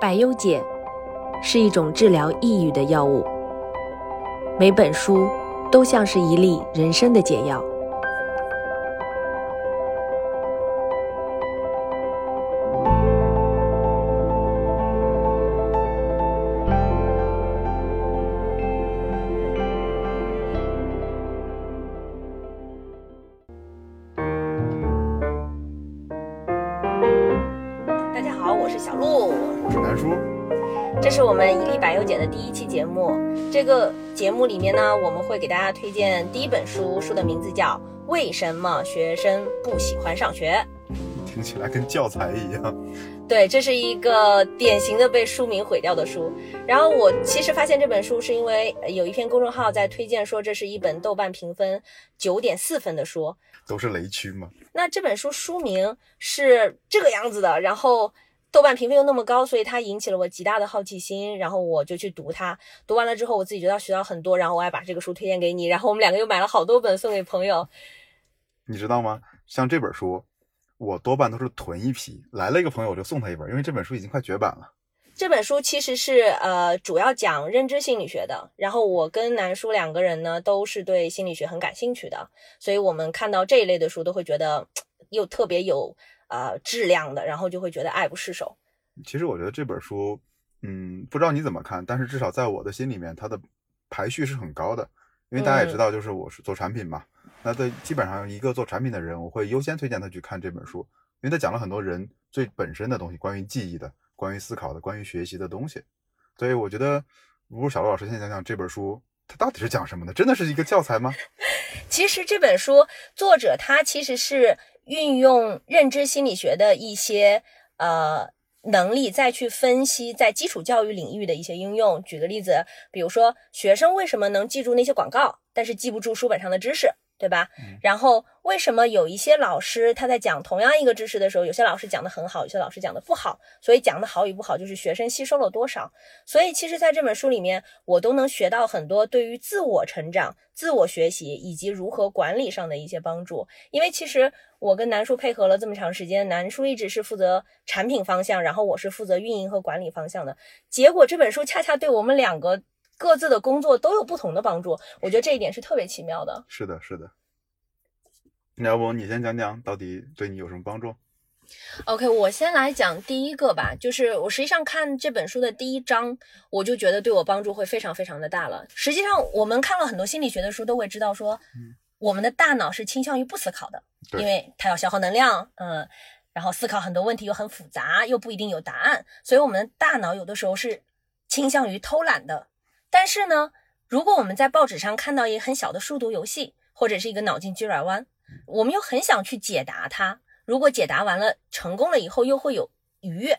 [0.00, 0.62] 百忧解
[1.42, 3.24] 是一种治疗抑郁的药物，
[4.58, 5.28] 每本书
[5.72, 7.62] 都像是一粒人生的解药。
[34.18, 40.60] 节目里面呢，我们会给大家推荐第一本书，书的名字叫《为什么学生不喜欢上学》。
[41.24, 42.74] 听起来跟教材一样。
[43.28, 46.32] 对，这是一个典型的被书名毁掉的书。
[46.66, 51.80] 然后我其实发现这本书是因为呃有一篇公众号在推荐说这是一本豆瓣评分
[52.18, 53.32] 九点四分的书。
[53.68, 54.48] 都是雷区嘛。
[54.72, 58.12] 那这本书书名是这个样子的，然后
[58.50, 62.58] 豆瓣评分又那么高，所以它引起了我极大的好奇心，然后我就去读它。
[62.86, 67.68] 读完了之后，我自己觉得学到很多，然后我还把这个书推荐给你，然后我们两个又买了好多本送给朋友。
[68.66, 69.20] 你知道吗？
[69.46, 70.24] 像这本书，
[70.78, 74.72] 我多半都是囤一批，来了一个朋友我就送他一本，因为这本书已经快绝版了。
[75.14, 84.68] 这本书其实是呃主要讲认知心理学的，然后我跟南叔两个人呢都是对心理学很感兴趣的，所以我们看到这一类的书都会觉得
[85.10, 85.96] 又特别有
[86.28, 88.56] 呃质量的，然后就会觉得爱不释手。
[89.04, 90.20] 其实我觉得这本书，
[90.62, 93.40] 嗯，不知道你怎么看，但是至少在我的心里面，它的
[93.90, 94.88] 排序是很高的。
[95.30, 97.04] 因为大家也知道，就是我是做产品嘛，
[97.42, 100.78] 那对基本上一个做产品的人，我会优先推荐他去看这本书，
[101.20, 105.82] 因为他讲了很多人最本身的东西，关于记忆的、关于思考的、关于学习的东西。
[106.38, 107.04] 所以我觉得，
[107.48, 110.14] 如果小罗老师现在讲讲这本书，它到底是讲什么的？
[110.14, 111.12] 真的是一个教材吗？
[111.90, 114.56] 其实这本书作者他其实是
[114.88, 117.42] 运用认知心理学的一些
[117.76, 118.30] 呃
[118.62, 122.02] 能力，再去分析在基础教育领域的一些应用。
[122.02, 127.48] 举个例子，比如说学生为什么能记住那些广告，但是记不住书本上的知识，对吧？
[127.82, 135.92] 然后为什么有一些老师他在讲同样一个知识的时候，有些老师讲的很好，有些老师讲的不好，所以讲的好与不好就是学生吸收了多少。
[136.24, 143.46] 所以其实在这本书里面，我都能学到很多对于自我成长、自我学习以及如何管理上的一些帮助。
[143.70, 150.36] 因为其实我跟南叔配合了这么长时间，南叔一直是负责产品方向，然后我是负责运营和管理方向的。
[150.70, 152.62] 结果这本书恰恰对我们两个
[152.98, 156.44] 各自的工作都有不同的帮助，我觉得这一点是特别奇妙的。
[156.48, 157.10] 是的，是的。
[158.56, 160.94] 那要不你先讲讲，到底对你有什么帮助
[161.86, 166.18] ？OK，我先来讲第一个吧，就是我实际上看这本书的第一章，
[166.50, 168.66] 我就觉得对我帮助会非常非常的大了。
[168.68, 171.40] 实际上，我们看了很多心理学的书，都会知道说，
[171.98, 175.88] 我们的大脑是倾向于不思考的，对因为它要消耗能量，嗯，
[176.32, 180.82] 然后思考很多问题又很复杂，又不一定有答案，所以我们的大脑有的时候是
[181.28, 182.48] 倾向于偷懒的。
[182.98, 183.52] 但是呢，
[183.86, 188.04] 如果我们在报纸上看到一个很小的数独游戏，或者是一个脑筋急转弯，
[188.44, 190.20] 我们又很想去解答它。
[190.44, 193.38] 如果解答完了成功了以后，又会有愉悦。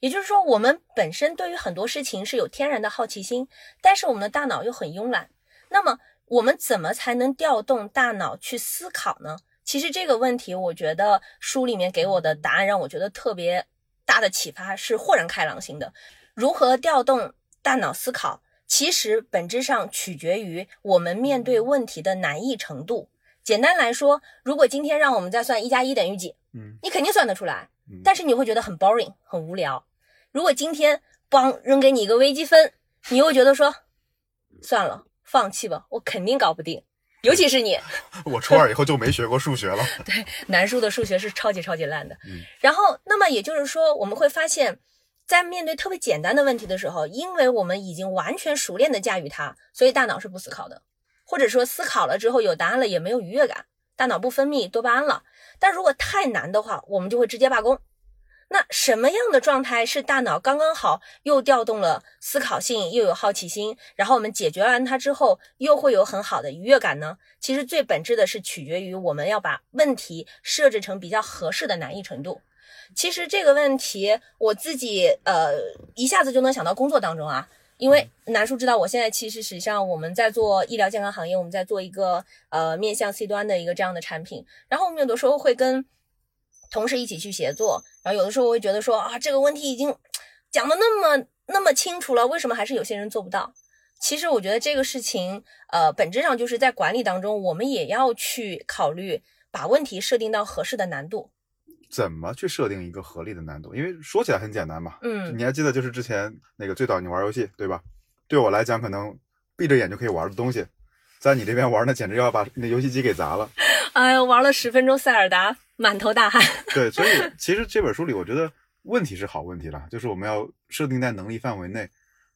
[0.00, 3.48] 也就是说，我们本身对于很多事情是有天然的好奇心，
[3.80, 5.30] 但是我们的大脑又很慵懒。
[5.70, 9.38] 那么，我们怎么才能调动大脑去思考呢？
[9.64, 13.64] 其实这个问题，我觉得书里面给我的答案让我觉得特别
[14.04, 15.94] 大的启发，是豁然开朗型的。
[16.34, 17.32] 如何调动
[17.62, 23.08] 大脑思考，其实本质上取决于我们面对问题的难易程度。
[23.42, 29.86] 简单来说，如果今天让我们再算一加一等于几，嗯你肯定算得出来嗯，但是你会觉得很 boring，很无聊。
[30.30, 32.74] 如果今天帮扔给你一个微积分，
[33.08, 33.74] 你又觉得说，
[34.62, 36.84] 算了，放弃吧，我肯定搞不定。
[37.22, 37.76] 尤其是你，
[38.26, 39.82] 我初二以后就没学过数学了。
[40.04, 42.14] 对南叔的数学是超级超级烂的。
[42.26, 44.78] 嗯然后，那么也就是说，我们会发现，
[45.28, 50.80] 在面对特别简单的问题的时候，因为我们已经完全熟练的驾驭它，所以大脑是不思考的，
[51.22, 55.24] 或者说思考了之后有答案了也没有愉悦感，大脑不分泌多巴胺了。
[55.58, 57.78] 但如果太难的话，我们就会直接罢工。
[58.48, 67.18] 那什么样的状态是大脑刚刚好又调动了思考性，又有好奇心，然后我们解决完它之后，又会有很好的愉悦感呢？
[67.38, 72.40] 其实最本质的是取决于我们要把问题设置成比较合适的难易程度。
[72.94, 75.52] 其实这个问题我自己呃
[75.94, 85.84] 一下子就能想到工作当中啊，因为南叔知道我现在其实实际上我们在做医疗健康行业，我们在做一个呃面向 C 端的一个这样的产品，然后我们有的时候会跟
[86.70, 89.94] 同事一起去协作，然后有的时候我会觉得说啊这个问题已经
[90.50, 93.54] 讲的那么那么清楚了，为什么还是有些人做不到？
[94.00, 95.42] 其实我觉得这个事情，
[95.72, 101.30] 呃，本质上就是在管理当中，我们也要去考虑把问题设定到合适的难度。
[101.90, 103.74] 怎么去设定一个合理的难度？
[103.74, 107.80] 因为说起来很简单嘛，嗯你还记得就是之前那个最早你玩游戏对吧？
[108.26, 109.16] 对我来讲，可能
[109.56, 110.64] 闭着眼就可以玩的东西，
[111.18, 113.48] 在你这边玩那简直要把那游戏机给砸了。
[113.94, 116.40] 哎呀，玩了十分钟塞尔达，满头大汗。
[116.74, 117.08] 对，所以
[117.38, 118.52] 其实这本书里，我觉得
[118.82, 121.88] 问题是好问题了，就是我们要设定在能力范围内，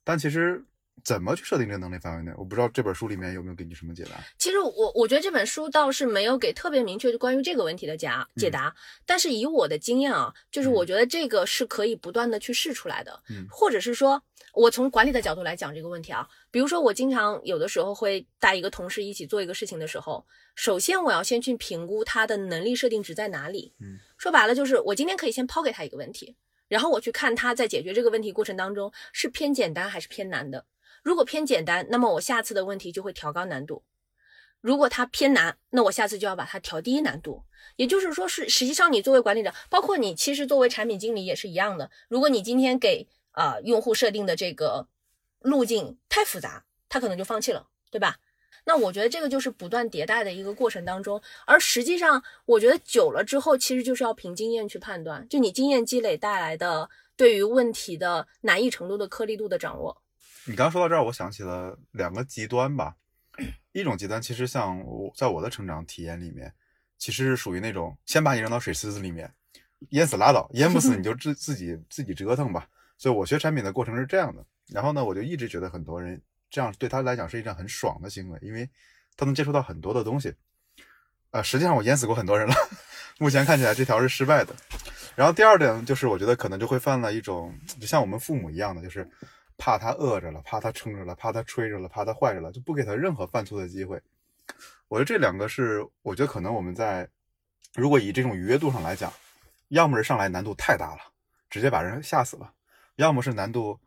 [0.02, 0.64] 但其实
[1.04, 4.10] 怎么去设定这个能力范围内，我不知道这本书里面有没有给你什么解答。
[4.38, 8.72] 其实我我觉得这本书倒是没有给特别明确的关于这个问题的解解答，
[9.04, 13.44] 但是以我的经验啊，就是我觉得这个是可以不断的去试出来的，嗯。
[13.50, 14.22] 或者是说
[14.54, 20.24] 我从管理的角度来讲这个问题啊，比如说我经常有的时候会带一个同事一起做一个事情的时候，
[20.54, 26.36] 首先我要先去评估他的能力设定值在哪里，嗯，说白了就是我今天可以先抛给他一个问题，
[26.68, 30.64] 然后我去看他在解决这个问题过程当中是偏简单还是偏难的。
[31.02, 33.82] 如果偏简单，那么我下次的问题就会调高难度；
[34.60, 37.42] 如果它偏难，那我下次就要把它调低难度。
[37.76, 41.90] 也就是说，是实际上你作为管理者，包括你其实作为产品经理也是一样的。
[42.08, 44.86] 如果你今天给啊、呃用户设定的这个
[45.40, 48.18] 路径太复杂，他可能就放弃了，对吧？
[48.64, 60.00] 那我觉得这个就是不断迭代的一个过程当中，而实际上我觉得久了之后，其实就是要凭经验去判断，就你经验积累带来的对于问题的难易程度的颗粒度的掌握。
[60.46, 62.96] 你刚说到这儿，我想起了两个极端吧。
[63.72, 66.52] 一种极端其实像我在我的成长体验里面，
[66.98, 69.32] 其实是属于那种先把你扔到水池子里面，
[69.90, 72.68] 淹死拉倒，淹不死你就自 自己自己折腾吧。
[72.98, 74.44] 所以我学产品的过程是这样的。
[74.68, 78.68] 然后呢，我就一直觉得很多人这样对他来讲是一件很爽的行为，因为
[79.16, 80.34] 他能接触到很多的东西。
[81.30, 82.54] 呃，实际上我淹死过很多人了，
[83.18, 84.54] 目前看起来这条是失败的。
[85.16, 89.08] 然后第二点就是，我觉得可能就会犯了一种，就像我们父母一样的，就是
[89.62, 94.02] 怕他饿着了，怕他撑着了，怕他吹着了，怕他坏着了，就不给他任何犯错的机会。
[94.88, 97.08] 我觉得这两个是，我觉得可能我们在
[97.72, 99.12] 如果以这种愉悦度上来讲，
[99.68, 101.12] 要么是上来难度太大了，
[101.48, 102.52] 直接把人吓死了；
[102.96, 103.78] 要么是难度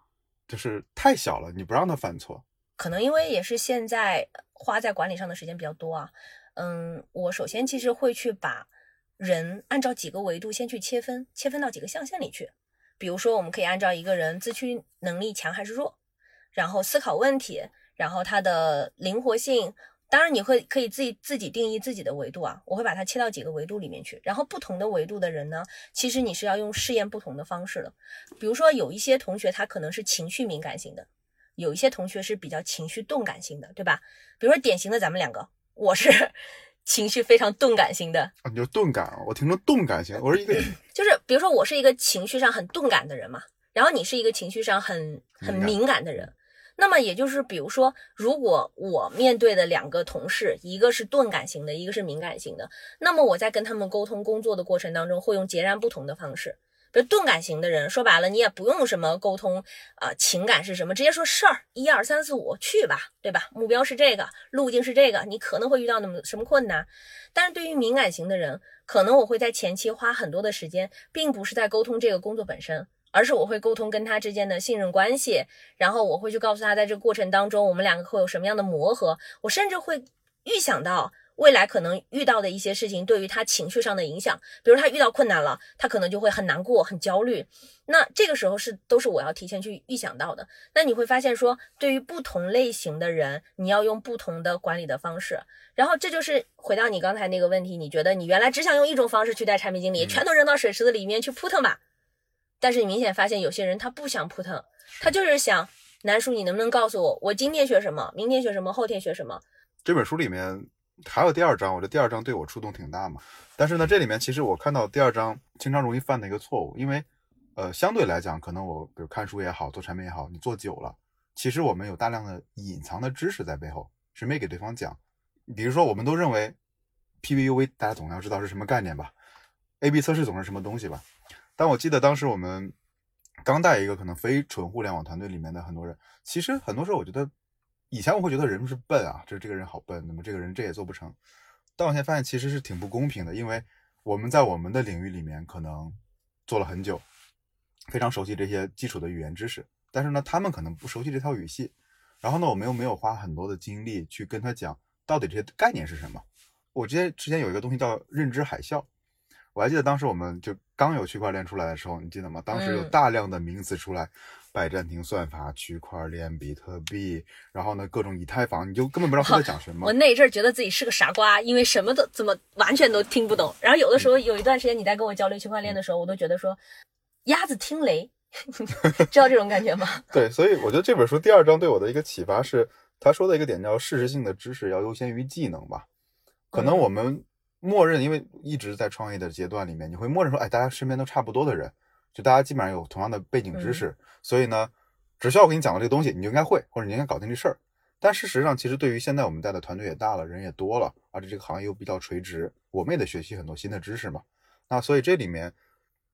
[0.48, 2.42] 就是太小了，你不让他犯错。
[2.78, 6.10] 可能因为也是现在花在管理上的时间比较多啊，
[6.54, 8.66] 嗯，我首先其实会去把
[9.18, 12.50] 人按照几个维度先去切分，切分到几个象限里去。
[12.98, 15.98] 比如说，我们可以按照一个人自驱能力强还是弱，
[16.52, 17.62] 然后思考问题，
[17.96, 19.74] 然后他的灵活性。
[20.08, 24.22] 当然，你会可以自己自己定义自己的维度啊，我会把它切到几个维度里面去。
[24.24, 25.64] 然后不同的维度的人呢，
[25.94, 27.92] 其实你是要用试验不同的方式的。
[28.40, 31.08] 比如说，有一些同学他可能是情绪敏感型的。
[31.56, 34.00] 有一些同学是比较情绪动感型的，对吧？
[34.38, 36.32] 比如说典型的咱们两个，我是
[36.86, 40.54] 情绪非常钝感型的，啊，你就钝感啊，我听成钝感型，我是一个
[40.94, 43.42] 就是比如说我是一个情绪上很钝感的人嘛，
[43.74, 46.32] 然后你是一个情绪上很很敏感的人。
[46.78, 56.58] 那么也就是，比如说，如果我面对的两个同事，一个是钝感型的，一个是敏感型的，那么我在跟他们沟通工作的过程当中，会用截然不同的方式。
[56.96, 59.62] 比如钝感型的人，说白了，你也不用什么沟通
[59.96, 63.50] 啊、情感是什么，直接说事儿，一二三四五，去吧，对吧？
[63.52, 66.88] 目标是这个，路径是这个，你可能会遇到那么什么困难，
[67.34, 75.44] 但是对于敏感型的人，可能我会在前期花很多的时间，并不是在沟通这个工作本身，而是我会沟通跟他之间的信任关系，
[75.76, 80.02] 然后我会去告诉他，在这个过程当中，我们两个会有什么样的磨合，我甚至会
[80.46, 81.12] 预想到。
[81.36, 87.46] 未来可能遇到的一些事情对于他情绪上的影响，比如他遇到困难了，他可能就会很难过、很焦虑。
[87.88, 90.48] 那这个时候是都是我要提前去预想到的。
[90.74, 95.40] 那你会发现说，对于不同类型的人，你要用不同的管理的方式。
[95.76, 101.82] 然后这就是回到你刚才那个问题，你觉得你原来只想用一种方式去带产品经理，嗯全都扔到水池子里面去扑腾吧。
[102.62, 104.64] 但是你明显发现有些人他不想扑腾，
[105.02, 105.68] 他就是想
[106.04, 109.42] 南叔，你能不能告诉我，我今天学什么，明天学什么，后天学什么？
[109.84, 110.66] 这本书里面
[111.04, 113.22] 还有第二章，我觉得第二章对我触动挺大嘛。
[113.58, 117.04] 但是呢，这里面其实我看到第二章经常容易犯的一个错误，因为
[117.56, 120.96] 呃，相对来讲，可能我比如看书也好，做产品也好，你做久了，
[121.36, 124.98] 其实我们有大量的隐藏的知识在背后，是没给对方讲。
[125.56, 126.56] 比如说，我们都认为
[127.22, 129.12] PVUV 大家总要知道是什么概念吧
[129.82, 131.02] ，A/B 测试总是什么东西吧。
[131.56, 132.74] 但我记得当时我们
[133.44, 137.30] 刚带一个可能非纯互联网团队里面的很多人，其实很多时候我觉得，
[137.96, 141.16] 以前我会觉得人是笨啊，就是这个人好笨，那么这个人这也做不成。
[141.78, 143.64] 但我现在发现其实是挺不公平的，因为
[144.04, 145.90] 我们在我们的领域里面可能
[146.46, 147.02] 做了很久，
[147.88, 151.72] 非常熟悉这些基础的语言知识，但是呢，他们可能不熟悉这套语系。
[152.20, 156.22] 然后呢，我们又没有花很多的精力去跟他讲到底这些概念是什么。
[156.74, 158.84] 我之前之前有一个东西叫认知海啸，
[159.54, 162.42] 我还记得当时我们就刚有区块链出来的时候，你记得吗？
[162.46, 164.10] 当时有嗯大量的名词出来，
[164.56, 167.22] 拜占庭算法、区块链、比特币，
[167.52, 169.92] 然后呢各种以太坊，你就根本不知道他在讲什么我。
[169.92, 173.54] 那一阵儿觉得自己是个傻瓜，因为什么都怎么完全都听不懂。
[173.60, 176.58] 然后有的时候有一段时间你在跟我交流区块链的时候，我都觉得说
[177.26, 178.10] 鸭子听雷，
[179.12, 179.86] 知道这种感觉吗？
[180.14, 185.86] 对，所以我觉得这本书第二章对我的一个启发是，他说的一个点叫事实性的知识要优先于技能吧。
[186.50, 187.22] 可能嗯我们
[187.60, 191.70] 默认，因为一直在创业的阶段里面，你会默认说，哎，大家身边都差不多的人，
[192.16, 194.72] 就大家基本上有同样的背景知识，所以呢，
[195.20, 197.58] 只需要我给你讲到这个东西，你就应该会，或者你应该搞定这事儿。
[198.00, 204.24] 但事实上，其实对于现在我们带的团队也大了，人也多了，而且这个行业又比较垂直，我们也得学习很多新的知识嘛。
[204.70, 205.52] 那所以这里面，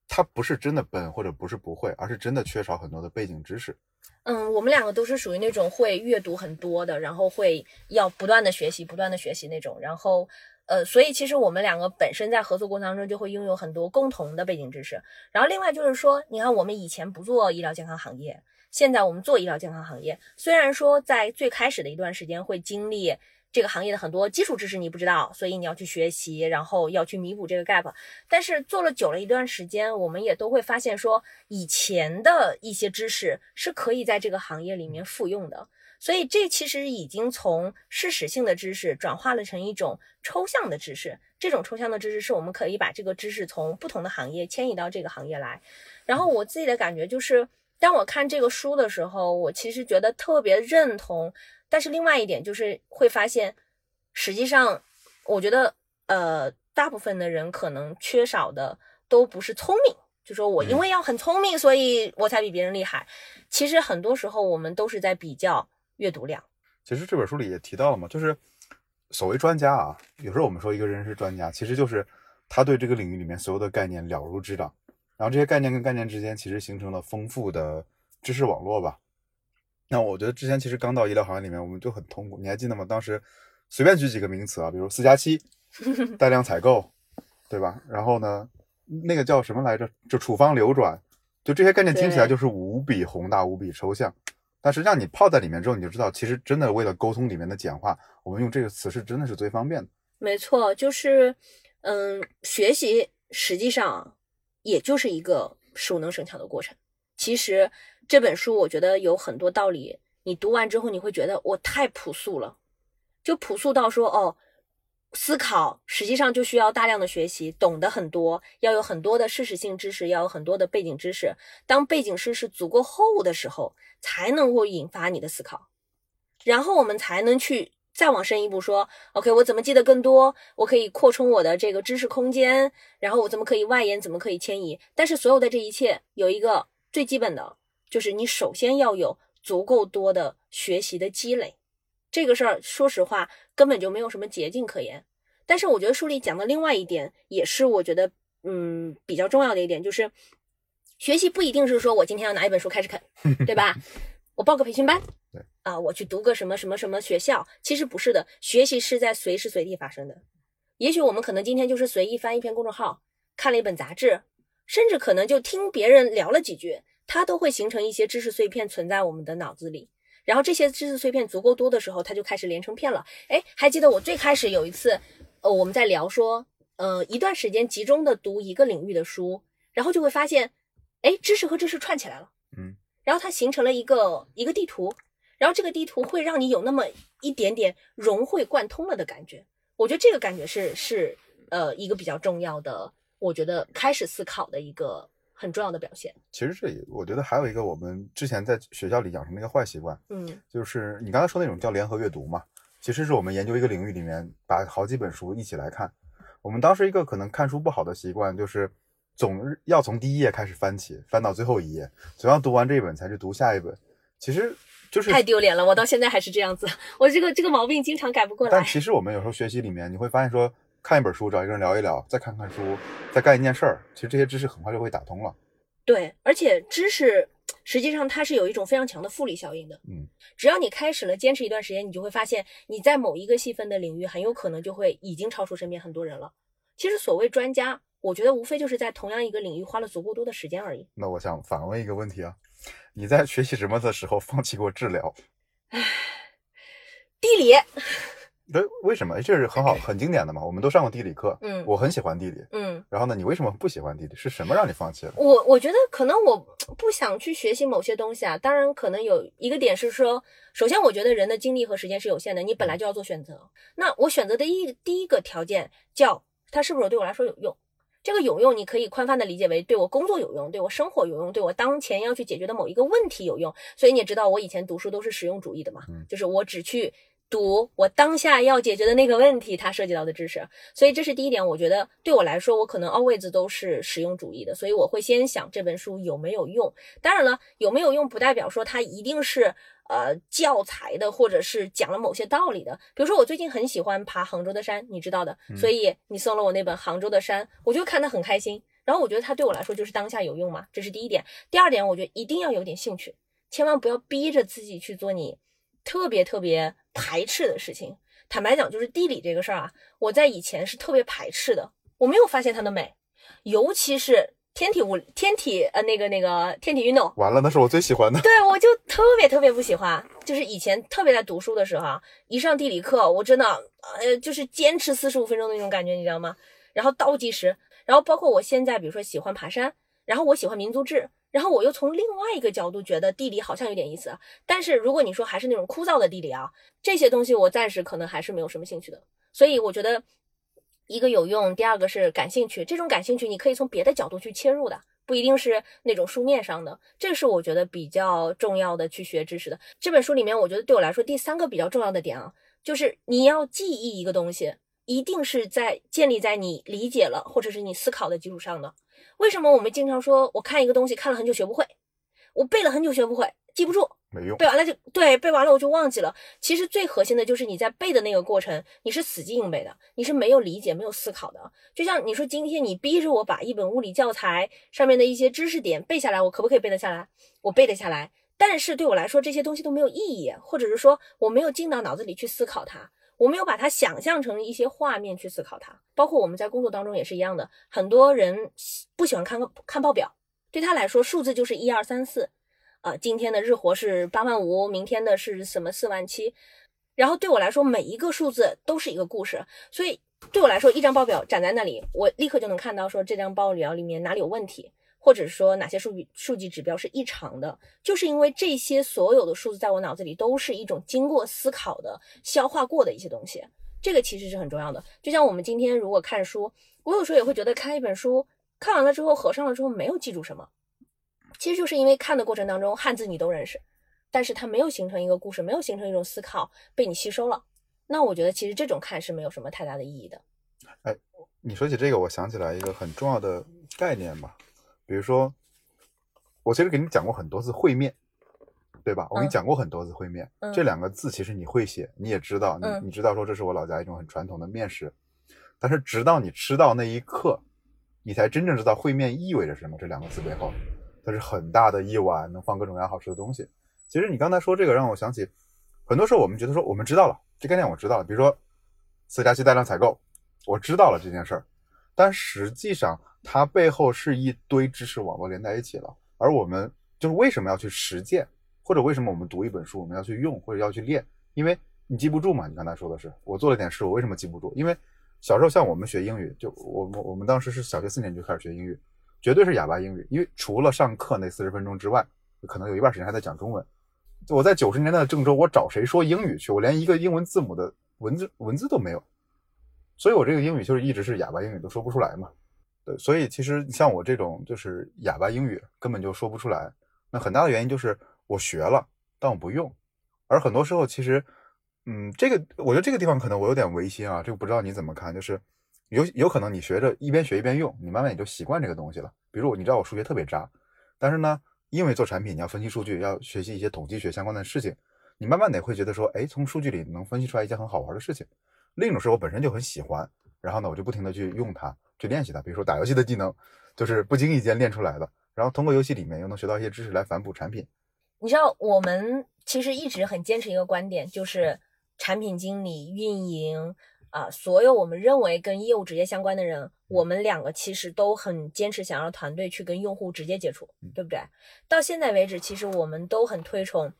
[0.08, 3.78] 他不是真的笨，或者不是不会，而是真的缺少很多的背景知识。
[4.24, 9.80] 嗯，我们两个都是属于那种会阅读很多的，然后会要不断的学习、不断的学习那种。
[9.80, 10.28] 然后，
[10.68, 15.02] 呃，所以其实我们两个本身在合作过程当中就会拥有很多共同的背景知识。
[15.32, 23.14] 然后另外就是说，你看我们以前不做医疗健康行业，现在我们做医疗健康行业，虽然说在最开始的一段时间会经历
[23.52, 27.94] 这个行业的很多基础知识你不知道，所以你要去学习，然后要去弥补这个 gap。
[28.30, 35.68] 但是做了久了一段时间，我们也都会发现说，以前的一些知识是可以在这个行业里面复用的。
[36.02, 41.20] 所以这其实已经从事实性的知识转化了成一种抽象的知识。
[41.38, 45.62] 这种抽象的知识是我们可以把这个知识从不同的行业迁移到这个行业来。
[46.06, 51.32] 然后我自己的感觉就是，当我看这个书的时候，我其实觉得特别认同。
[51.70, 53.56] 但是另外一点就是会发现，
[54.12, 54.82] 实际上
[55.26, 55.76] 我觉得
[56.08, 58.76] 呃，大部分的人可能缺少的
[59.08, 63.06] 都不是聪明，就说我因为要很聪明，所以我才比别人厉害。
[63.52, 65.70] 其实很多时候我们都是在比较
[66.02, 66.44] 阅读量。
[66.84, 68.36] 其实这本书里也提到了嘛，就是
[69.12, 72.06] 所谓专家啊，有时候我们说一个人是专家，其实就是
[72.50, 74.74] 他对这个领域里面所有的概念了如指掌，
[75.16, 77.86] 然后这些概念跟概念之间其实形成了丰富的
[78.24, 78.98] 知识网络吧。
[79.88, 82.84] 那我觉得之前其实刚到医疗行业里面，我们就很痛苦，你还记得吗？
[82.84, 83.22] 当时
[83.70, 85.40] 随便举几个名词啊，比如四加七、
[86.18, 86.92] 带量采购，
[87.48, 87.80] 对吧？
[87.88, 88.50] 然后呢，
[89.04, 89.88] 那个叫什么来着？
[90.10, 91.00] 就处方流转，
[91.44, 94.12] 就这些概念听起来就是无比宏大、无比抽象。
[94.62, 99.90] 但实际上你泡在里面之后，你就知道，其实真的为了沟通里面的简化，我们用这个词是真的是最方便的。
[100.20, 101.36] 没错，就是
[101.82, 104.16] 嗯，学习实际上
[104.62, 106.76] 也就是一个熟能生巧的过程。
[107.18, 107.72] 其实
[108.08, 112.56] 这本书我觉得有很多道理，你读完之后你会觉得我太朴素了，
[113.24, 114.36] 就朴素到说哦，
[115.14, 121.36] 思考实际上就需要大量的学习，懂得很多，要有很多的事实性知识，要有很多的背景知识。
[121.66, 125.68] 当背景知识足够厚的时候，才能够引发你的思考，
[126.46, 130.34] 然后我们才能去再往深一步说，OK，我怎么记得更多？
[130.56, 134.00] 我可以扩充我的这个知识空间，然后我怎么可以外延？
[134.00, 134.80] 怎么可以迁移？
[134.96, 137.58] 但是所有的这一切有一个最基本的，
[137.90, 141.58] 就是你首先要有足够多的学习的积累。
[142.12, 145.06] 这个事儿，说实话，根本就没有什么捷径可言。
[145.46, 148.12] 但是我觉得书里讲的另外一点，也是我觉得
[148.44, 150.12] 嗯比较重要的一点，就是
[150.98, 153.02] 学习不一定是说我今天要拿一本书开始啃，
[153.46, 153.76] 对吧？
[154.36, 155.02] 我报个培训班，
[155.32, 160.22] 对啊，我去读个什么什么什么学校，其实不是的，学习是在随时随地发生的。
[160.78, 163.02] 也许我们可能今天就是随意翻一篇公众号，
[163.36, 164.22] 看了一本杂志，
[164.66, 169.90] 甚至可能就听别人聊了几句，它都会形成一些知识碎片存在我们的脑子里。
[170.24, 173.06] 然后这些知识碎片足够多的时候，它就开始连成片了。
[173.28, 175.00] 哎，还记得我最开始有一次，
[175.42, 176.46] 呃，我们在聊说，
[176.78, 180.52] 呃，一段时间集中的读一个领域的书，然后就会发现，
[181.02, 182.30] 哎，知识和知识串起来了。
[182.58, 184.94] 嗯，然后它形成了一个一个地图，
[185.38, 186.86] 然后这个地图会让你有那么
[187.22, 189.46] 一点点融会贯通了的感觉。
[189.76, 191.18] 我觉得这个感觉是是
[191.50, 195.10] 呃一个比较重要的，我觉得开始思考的一个
[195.42, 196.14] 很重要的表现。
[196.32, 202.44] 其实这也，我觉得还有一个我们之前在学校里养成的一个坏习惯，嗯就是你刚才说那种叫联合阅读嘛，
[202.80, 205.92] 其实是我们研究一个领域里面把好几本书一起来看。
[206.44, 208.72] 我们当时一个可能看书不好的习惯，就是
[209.16, 213.76] 总是要从第一页开始翻起，翻到最后一页，总要读完这一本才去读下一本。
[214.20, 214.56] 其实
[214.92, 216.68] 就是太丢脸了，我到现在还是这样子，
[217.00, 218.52] 我这个这个毛病经常改不过来。
[218.52, 222.78] 但其实我们有时候学习里面，你会发现说，看一本书，找一个人聊一聊，再看看书，
[223.12, 225.36] 再干一件事儿，其实这些知识很快就会打通了。
[225.86, 227.28] 对，而且知识
[227.64, 229.80] 实际上它是有一种非常强的复利效应的。
[229.88, 230.08] 嗯，
[230.38, 236.34] 只要你开始了坚持一段时间，你就会发现你在某一个细分的领域，很有可能就会已经超出身边很多人了。
[236.78, 240.88] 其实所谓专家，我觉得无非就是在同样一个领域花了足够多的时间而已。
[240.96, 242.36] 那我想反问一个问题啊，
[242.94, 245.14] 你在学习什么的时候放弃过治疗？
[245.70, 245.80] 唉
[247.20, 247.54] 地理，
[248.52, 249.22] 这为什么？
[249.22, 251.38] 这是很好很经典的嘛，我们都上过地理课。
[251.42, 252.44] 嗯我很喜欢地理。
[252.52, 254.16] 嗯，然后呢，你为什么不喜欢地理？
[254.16, 255.14] 是什么让你放弃了？
[255.18, 256.38] 我我觉得可能我
[256.78, 258.38] 不想去学习某些东西啊。
[258.38, 263.50] 当然，可能有一个点是说，首先我觉得人的精力和时间是有限的，你本来就要做选择。
[263.76, 267.56] 那我选择的一第一个条件叫它是不是对我来说有用？
[268.04, 273.54] 这个有用，你可以宽泛的理解为对我工作有用，对我生活有用，对我当前要去解决的某一个问题有用。
[273.78, 276.92] 所以你也知道，我以前读书都是实用主义的嘛，嗯就是我只去
[277.32, 280.48] 读我当下要解决的那个问题，它涉及到的知识。
[280.76, 286.72] 所以这是第一点，我觉得对我来说，我可能 always 都是实用主义的，所以我会先想这本书有没有用。
[287.02, 289.56] 当然了，有没有用不代表说它一定是
[289.90, 292.78] 呃教材的，或者是讲了某些道理的。
[292.94, 298.62] 比如说，我最近很喜欢爬杭州的山，你知道的，所以你送了我那本《杭州的山》，我就看得很开心。
[298.84, 301.24] 然后我觉得它对我来说就是当下有用嘛，这是第一点。
[301.50, 303.16] 第二点，我觉得一定要有点兴趣，
[303.50, 305.38] 千万不要逼着自己去做你
[305.84, 307.98] 特别特别排斥的事情。
[308.30, 312.94] 坦白讲，就是地理这个事儿啊，我在以前是特别排斥的，我没有发现它的美，
[313.44, 318.22] 尤其是天体物、天体呃那个那个天体运动，完了，那是我最喜欢的。
[318.22, 320.02] 对我就特别特别不喜欢。
[320.24, 323.46] 就是以前特别在读书的时候啊，一上地理课，我真的
[324.00, 326.36] 呃就是坚持四十五分钟的那种感觉，你知道吗？
[326.74, 329.74] 然后倒计时，然后包括我现在，比如说喜欢爬山，
[330.06, 334.16] 然后我喜欢民族志，然后我又从另外一个角度觉得地理好像有点意思。
[334.46, 336.52] 但是如果你说还是那种枯燥的地理啊，
[336.84, 339.02] 这些东西我暂时可能还是没有什么兴趣的。
[339.34, 340.04] 所以我觉得
[340.88, 342.66] 一个有用，第二个是感兴趣。
[342.66, 346.80] 这种感兴趣你可以从别的角度去切入的，不一定是那种书面上的。
[347.00, 349.60] 这是我觉得比较重要的去学知识的。
[349.80, 352.34] 这本书里面，我觉得对我来说第三个比较重要的点啊，
[352.64, 354.54] 就是你要记忆一个东西。
[354.86, 358.74] 一定是在建立在你理解了或者是你思考的基础上的。
[359.18, 361.66] 为什么我们经常说，我看一个东西看了很久学不会，
[362.34, 364.38] 我背了很久学不会，记不住，没用。
[364.38, 366.16] 背完了就对，背完了我就忘记了。
[366.40, 371.52] 其实最核心的就是你在背的那个过程，你是死记硬背的，你是没有理解、没有思考的。
[371.76, 377.08] 就像你说，今天你逼着我把一本物理教材上面的一些知识点背下来，我可不可以背得下来？
[377.42, 382.92] 我背得下来，但是对我来说这些东西都没有意义，或者是说我没有进到脑子里去思考它。
[383.22, 387.48] 我没有把它想象成一些画面去思考它，包括我们在工作当中也是一样的。
[387.70, 388.50] 很多人
[388.96, 390.12] 不喜欢看看报表，
[390.50, 392.32] 对他来说数字就是一二三四，
[392.82, 396.34] 啊，今天的日活是八万五，明天的是什么四万七，
[396.96, 400.00] 然后对我来说每一个数字都是一个故事，所以
[400.32, 404.72] 对我来说一张报表展在那里，我立刻就能看到说这张报表里面哪里有问题。
[405.04, 413.44] 或者说哪些数据数据指标是异常的，就是因为这些所有的数字在我脑子里都是一种经过思考的、消化过的一些东西，
[413.82, 414.84] 这个其实是很重要的。
[415.02, 418.28] 就像我们今天如果看书，我有时候也会觉得看一本书
[418.60, 420.48] 看完了之后合上了之后没有记住什么，
[421.40, 423.60] 其实就是因为看的过程当中汉字你都认识，
[424.12, 427.44] 但是它没有形成一个故事，没有形成一种思考被你吸收了。
[427.88, 430.22] 那我觉得其实这种看是没有什么太大的意义的。
[430.84, 430.96] 哎，
[431.42, 433.44] 你说起这个，我想起来一个很重要的
[433.80, 434.38] 概念吧。
[434.92, 435.34] 比如说，
[436.44, 437.96] 我其实给你讲过很多次会面，
[438.84, 439.08] 对吧？
[439.10, 444.94] 我给你讲过很多次会面，嗯、这两个字其实你会写，你也知道，你嗯你知道说这是我老家一种很传统的面食，
[445.60, 447.40] 但是直到你吃到那一刻，
[448.04, 449.78] 你才真正知道会面意味着什么。
[449.80, 450.52] 这两个字背后，
[451.06, 453.48] 它是很大的一碗能放各种各样好吃的东西。
[453.88, 455.26] 其实你刚才说这个，让我想起
[455.86, 458.38] 很多时候我们觉得说我们知道了这概念，我知道了，比如说
[459.08, 459.98] 四加七大量采购，
[460.48, 461.46] 我知道了这件事儿，
[461.96, 463.00] 但实际上。
[463.24, 468.28] 它背后是一堆知识网络连在一起了，而我们就是为什么要去实践，
[468.64, 471.06] 或者为什么我们读一本书我们要去用或者要去练？
[471.34, 471.58] 因为
[471.88, 472.48] 你记不住嘛。
[472.48, 474.52] 你刚才说的是我做了点事，我为什么记不住？
[474.56, 474.76] 因为
[475.22, 478.78] 小时候像我们学英语，就我们我们当时是小学四年级就开始学英语，
[479.22, 480.06] 绝对是哑巴英语。
[480.10, 482.06] 因为除了上课那四十分钟之外，
[482.48, 483.64] 可能有一半时间还在讲中文。
[484.30, 486.52] 我在九十年代的郑州，我找谁说英语去？
[486.52, 489.04] 我连一个英文字母的文字文字都没有，
[489.98, 492.30] 所以我这个英语就是一直是哑巴英语，都说不出来嘛。
[492.84, 496.72] 对，所以其实像我这种就是哑巴英语根本就说不出来，
[497.10, 498.88] 那很大的原因就是我学了，
[499.20, 499.74] 但我不用。
[500.28, 501.24] 而很多时候其实，
[501.86, 505.14] 嗯，这个我觉得这个地方可能我有点违心啊，这个不知道你怎么看？
[505.14, 505.40] 就是
[505.90, 509.12] 有有可能你学着一边学一边用，你慢慢也就习惯这个东西了。
[509.30, 510.50] 比如你知道我数学特别渣，
[510.98, 511.40] 但是呢，
[511.70, 514.76] 因为做产品你要分析数据，要学习一些统计学相关的事情，
[515.18, 518.26] 你慢慢的会觉得说，哎，从数据里能分析出来一件很好玩的事情。
[518.76, 521.76] 另一种是我本身就很喜欢，然后呢，我就不停的去用它。
[522.02, 523.32] 去练习它，比如说打游戏的技能，
[523.76, 525.08] 就是不经意间练出来的。
[525.36, 527.66] 然后通过游戏里面又能学到一些知识来反哺产品。
[528.18, 531.60] 你知道，我们其实一直很坚持一个观点，就是
[532.00, 533.76] 产品经理、运营
[534.10, 541.20] 啊，所有我们认为跟业务直接相关的人，我们两个其实都很坚持想让团队去跟用户直接接触，对不对？
[541.68, 543.94] 到现在为止，其实我们都很推崇，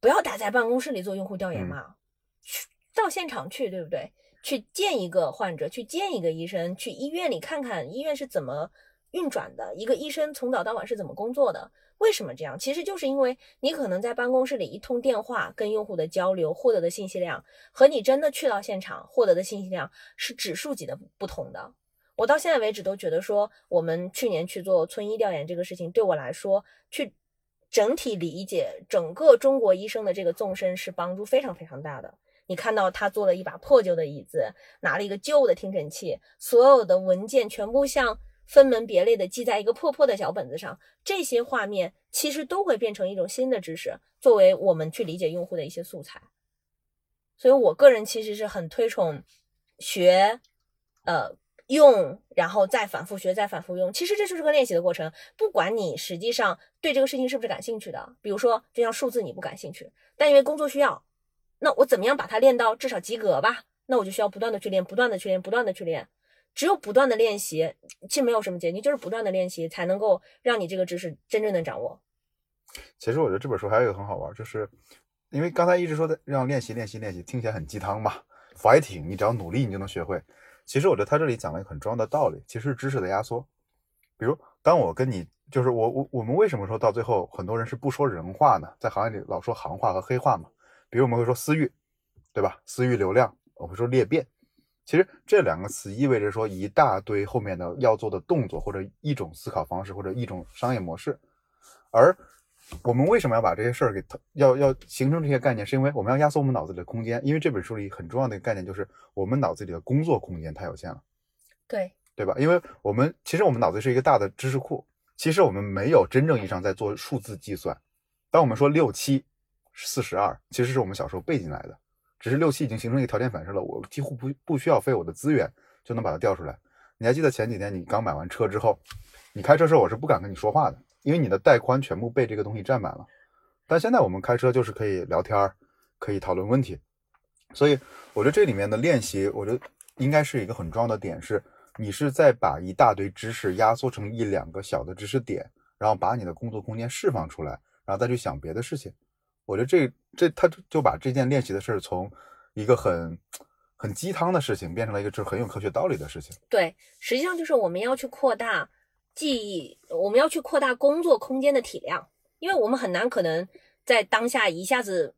[0.00, 1.94] 不要打在办公室里做用户调研嘛。
[2.42, 4.12] 去到现场去，对不对？
[4.42, 8.70] 去见一个患者，去见一个医生，去医院里看看医院是怎么
[9.10, 11.70] 运转的，一个医生从早到晚是怎么工作的。
[11.98, 12.56] 为什么这样？
[12.56, 21.72] 其实就是因为你可能在办公室里一通电话跟用户的交流获得的信息量，和你真的去到现场获得的信息量是指数级的不同的。
[22.14, 27.12] 我到现在为止都觉得说，我们去年去做村医调研这个事情，对我来说，去
[27.68, 32.14] 整体理解整个中国医生的这个纵深是帮助非常非常大的。
[32.48, 46.20] 你看到他做了一把破旧的椅子，拿了一个旧的听诊器，所有的文件全部像分门别类的记在一个破破的小本子上，这些画面其实都会变成一种新的知识，作为我们去理解用户的一些素材。
[47.36, 49.22] 所以我个人其实是很推崇
[49.78, 50.40] 学，
[51.04, 51.36] 呃。
[51.68, 53.92] 用，然后再反复学，再反复用。
[53.92, 55.12] 其实这就是个练习的过程。
[55.36, 61.04] 不管你实际上对这个事情是不是感兴趣的，比如说，就像数字你不感兴趣，但因为工作需要，
[61.58, 63.64] 那我怎么样把它练到至少及格吧？
[63.86, 66.08] 那我就需要不断的去练，不断的去练，不断的去练。
[66.54, 67.74] 只有不断的练习，
[68.08, 72.00] 其实没有什么捷径，就是不断的练习才能够让你这个知识真正的掌握。
[72.98, 74.68] 其实我觉得这本书还有一个很好玩，就是
[75.30, 78.14] 因为刚才一直说的让练习练习练习，听起来很鸡汤嘛
[78.56, 80.20] ，fighting，你只要努力，你就能学会。
[80.66, 83.40] 其实我觉得他这里讲了一个很重要的道理，其实是知识的压缩。
[84.18, 88.68] 比如，当我跟你，就是我我我们为什么说到最后很多人是不说人话呢？
[88.78, 90.50] 在行业里老说行话和黑话嘛。
[90.90, 91.70] 比如我们会说私域，
[92.32, 92.60] 对吧？
[92.64, 94.26] 私域流量，我会说裂变。
[94.84, 101.18] 其实这两个词意味着说一大堆后面的要做的动作，或者一种思考方式，或者一种商业模式，
[101.90, 102.16] 而。
[102.82, 105.66] 我们为什么要把这些事儿给要要形成这些概念？
[105.66, 107.18] 是因为我们要压缩我们脑子里的空间。
[107.24, 111.02] 因为这本书里很重要的一个概念就是我们脑子里的工作空间太有限了。
[111.66, 112.34] 对，对吧？
[112.36, 114.84] 因为我们其实我们脑子是一个大的知识库，
[115.16, 117.74] 其实我们没有真正意义上在做数字计算。
[118.30, 119.24] 当我们说六七
[119.86, 121.78] 四十二，其实是我们小时候背进来的，
[122.18, 125.50] 只是六七已经形成一个条件反射了，我几乎不不需要费我的资源
[125.84, 126.58] 就能把它调出来。
[126.96, 128.78] 你还记得前几天你刚买完车之后，
[129.32, 130.78] 你开车时候我是不敢跟你说话的。
[131.04, 133.06] 因为你的带宽全部被这个东西占满了，
[133.68, 135.50] 但现在我们开车就是可以聊天，
[135.98, 136.78] 可以讨论问题，
[137.54, 137.78] 所以
[138.12, 139.60] 我觉得这里面的练习，我觉得
[139.98, 141.42] 应该是一个很重要的点，是
[141.76, 147.52] 你是在把一大堆知识压缩成一两个小的知识点，然后把你的工作空间释放出来，
[147.86, 148.92] 然后再去想别的事情。
[149.48, 152.10] 我觉得这这他就就把这件练习的事儿从
[152.52, 153.18] 一个很
[153.76, 156.36] 很鸡汤的事情变成了一个就是很有科学道理的事情。
[156.50, 158.68] 对，实际上就是我们要去扩大。
[159.14, 162.06] 记忆，我们要去扩大工作空间的体量，
[162.38, 163.48] 因为我们很难可能
[163.84, 165.12] 在当下一下子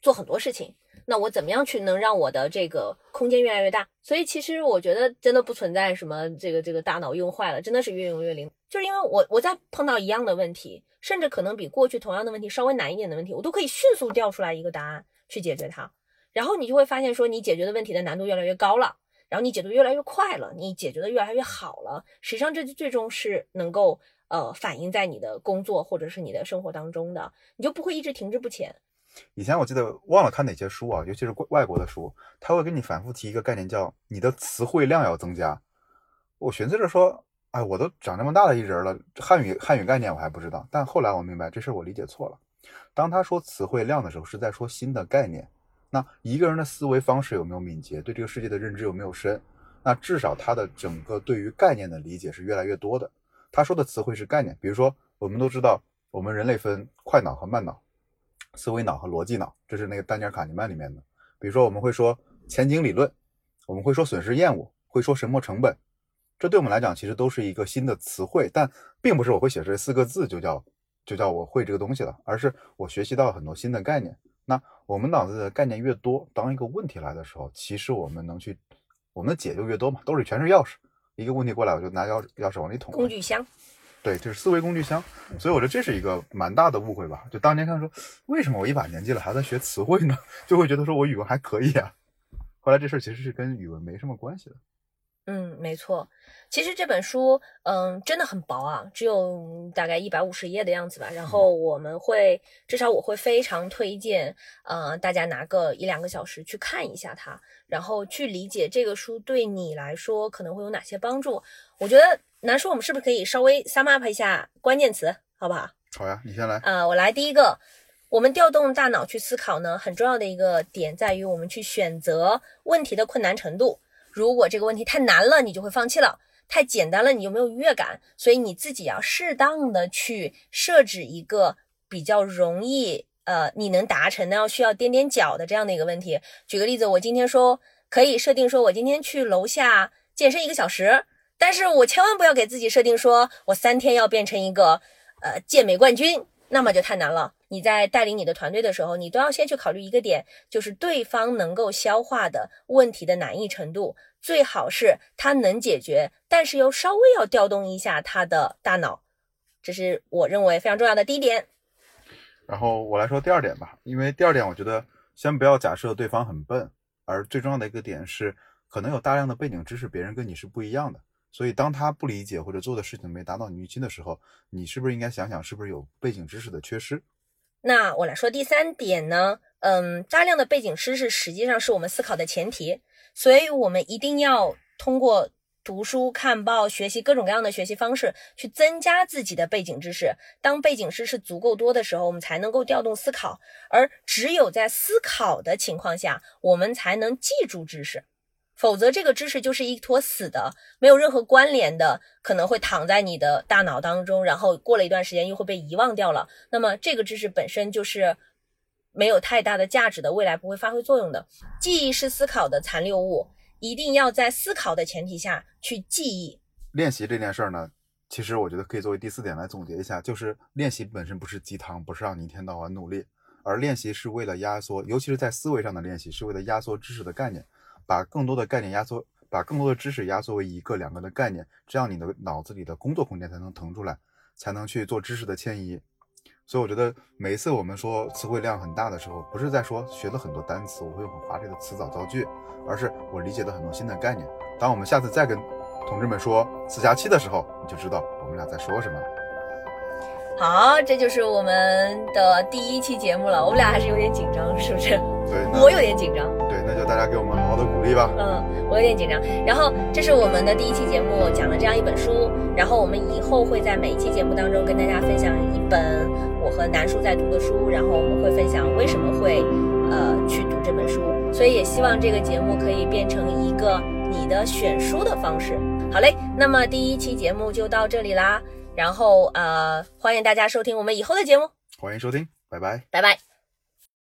[0.00, 0.72] 做很多事情。
[1.04, 3.88] 那我怎么样去能让我的这个空间越来越大？
[4.02, 8.48] 所以其实我觉得真的不存在什么这个这个大脑用坏了，真的是越用越灵。
[8.68, 15.90] 就是因为我我在碰到一样的问题，甚至可能比过去同样的问题稍微难一点的问题，我都可以迅速调出来一个答案去解决它。
[16.34, 18.94] 然后你就会发现说，你解决的问题的难度越来越高了。
[19.26, 22.04] 然后你解读越来越快了，你解决的越来越好了。
[22.20, 28.76] 实际上，这最终是能够呃反映在你的工作或者是你的生活当中的，你就不会一直停滞不前。
[29.32, 35.58] 以前我记得忘了看哪些书啊，尤其是外国的书，他会跟你反复提一个概念，叫你的词汇量要增加。
[36.36, 40.66] 我寻思着说，哎，我都长这么大的一人了，汉语汉语概念我还不知道。
[40.70, 42.38] 但后来我明白，这事我理解错了。
[42.92, 45.48] 当他说词汇量的时候，是在说新的概念。
[45.90, 49.40] 那一个人的思维方式有没有敏捷，对这个世界的认知有没有深？
[49.82, 53.10] 那至少他的整个对于概念的理解是越来越多的。
[53.50, 57.80] 他说的词汇是概念，比如说我们都知道，我们人类分快脑和慢脑，
[58.54, 61.02] 思维脑和逻辑脑，这是那个丹尼尔卡尼曼里面的。
[61.38, 63.10] 比如说我们会说前景理论，
[63.66, 65.74] 我们会说损失厌恶，会说什么成本，
[66.38, 68.70] 这对我们来讲其实都是一个新的词汇，但
[69.00, 70.64] 并不是我会写这四个字就叫
[71.04, 74.16] 就叫我会这个东西了，而是我学习到很多新的概念。
[74.44, 78.56] 那我们脑子的概念越多，当一个问题来的时候，其实我们能去，
[79.12, 80.00] 我们的解就越多嘛。
[80.06, 80.76] 兜里全是钥匙，
[81.16, 82.94] 一个问题过来，我就拿钥匙钥匙往里捅。
[82.94, 83.44] 工具箱，
[84.02, 85.02] 对，就是思维工具箱。
[85.38, 87.24] 所以我觉得这是一个蛮大的误会吧。
[87.30, 87.90] 就当年看说，
[88.26, 90.16] 为什么我一把年纪了还在学词汇呢？
[90.46, 91.92] 就会觉得说我语文还可以啊。
[92.60, 94.56] 后来这事儿其实是跟语文没什么关系的。
[95.30, 96.08] 嗯，没错。
[96.48, 101.10] 其实这本书，嗯，真的很薄啊，只有大概一百五十页的样子吧。
[101.12, 111.42] 然后我们会，至少我会非常推荐，呃，大家拿个一两个小时去看一下它，然后去理解这个书对你来说可能会有哪些帮助。
[111.78, 115.68] 我觉得南叔，我们是不是可以稍微 sum up 一下关键词，好不好？
[115.98, 116.56] 好呀，你先来。
[116.64, 117.58] 呃，我来第一个，
[118.08, 123.78] 我们调动大脑去思考呢，很重要的一个点在于我们去选择问题的困难程度。
[124.18, 128.00] 如果这个问题太难了，你就会放弃了；太简单了，你就没有愉悦感。
[128.16, 131.56] 所以你自己要适当的去设置一个
[131.88, 136.18] 比较容易呃你能达成的，要需要踮踮脚的这样的一个问题。
[136.48, 141.04] 举个例子，我今天说可以设定说，我今天去楼下健身一个小时，
[141.38, 144.80] 但是我千万不要给自己设定说我三天要变成一个
[145.22, 147.34] 呃健美冠军，那么就太难了。
[147.48, 159.02] 你在带领你的团队的时候，你都要先去考虑一个点，就是对方能够消化的问题的难易程度，最好是他能解决，但是又稍微要调动一下他的大脑，
[159.62, 161.46] 这是我认为非常重要的第一点。
[162.46, 164.84] 然后我来说第二点吧，因为第二点我觉得
[165.14, 166.70] 先不要假设对方很笨，
[167.04, 168.34] 而最重要的一个点是，
[168.68, 171.00] 可能有大量的背景知识，别人跟你是不一样的，
[171.30, 177.02] 所以当他不理解或者做的事情没达到你预期的时候，你是不是应该想想是不是有背景知识的缺失？
[177.60, 182.80] 那我来说第三点呢，嗯，大量的背景知识实际上是我们思考的前提，
[183.14, 185.30] 所以我们一定要通过。
[185.64, 190.14] 读书、看报、学习各种各样的学习方式，去增加自己的背景知识。
[190.40, 193.38] 当背景知识足够多的时候，我们才能够调动思考。
[193.68, 198.04] 而只有在思考的情况下，我们才能记住知识。
[198.58, 206.28] 否则，这个知识就是一坨死的，没有任何关联的，可能会躺在你的大脑当中，然后过了一段时间又会被遗忘掉了。
[206.50, 208.16] 那么，这个知识本身就是
[208.92, 211.26] 没有太大的价值的，未来不会发挥作用的。
[211.60, 213.28] 记忆是思考的残留物。
[213.60, 216.40] 一定要在思考的前提下去记忆
[216.70, 217.68] 练习这件事儿呢。
[218.08, 223.04] 其实我觉得可以作为第四点来总结一下，就是练习本身不是鸡汤，不是让你一天到晚努力，
[223.42, 227.44] 而练习是为了压缩，尤其是在思维上的练习，是为了压缩知识的概念，
[227.88, 233.96] 把更多的概念压缩，把更多的知识压缩为一个两个的概念，这样你的脑子里的工作空间才能腾出来，
[234.36, 235.80] 才能去做知识的迁移。
[236.46, 242.26] 所以我觉得每一次我们说词汇量很大的时候，不是在说学了很多单词，我会用很华丽的词藻造句，
[242.66, 244.28] 而是我理解了很多新的概念。
[244.60, 245.38] 当我们下次再跟
[245.88, 248.98] 同志们说四加七的时候，你就知道我们俩在说什么。
[250.38, 253.42] 好，这就是我们的第一期节目了。
[253.44, 254.90] 我们俩还是有点紧张，是不是？
[255.26, 256.28] 对，我有点紧张。
[256.68, 258.10] 对，那就大家给我们好好的鼓励吧。
[258.18, 259.18] 嗯，我有点紧张。
[259.46, 262.30] 然后，这是我们的第一期节目，讲了这样一本书。
[262.54, 266.06] 然后，我们以后会在每一期节目当中跟大家分享一本
[266.42, 267.70] 我和南叔在读的书。
[267.70, 269.42] 然后，我们会分享为什么会
[269.90, 271.00] 呃去读这本书。
[271.32, 275.58] 所以，也希望这个节目可以变成一个你的选书的方式。
[275.90, 278.42] 好嘞，那么第一期节目就到这里啦。
[278.74, 281.48] 然后，呃，欢迎大家收听我们以后的节目。
[281.80, 283.27] 欢迎收听，拜拜，拜拜。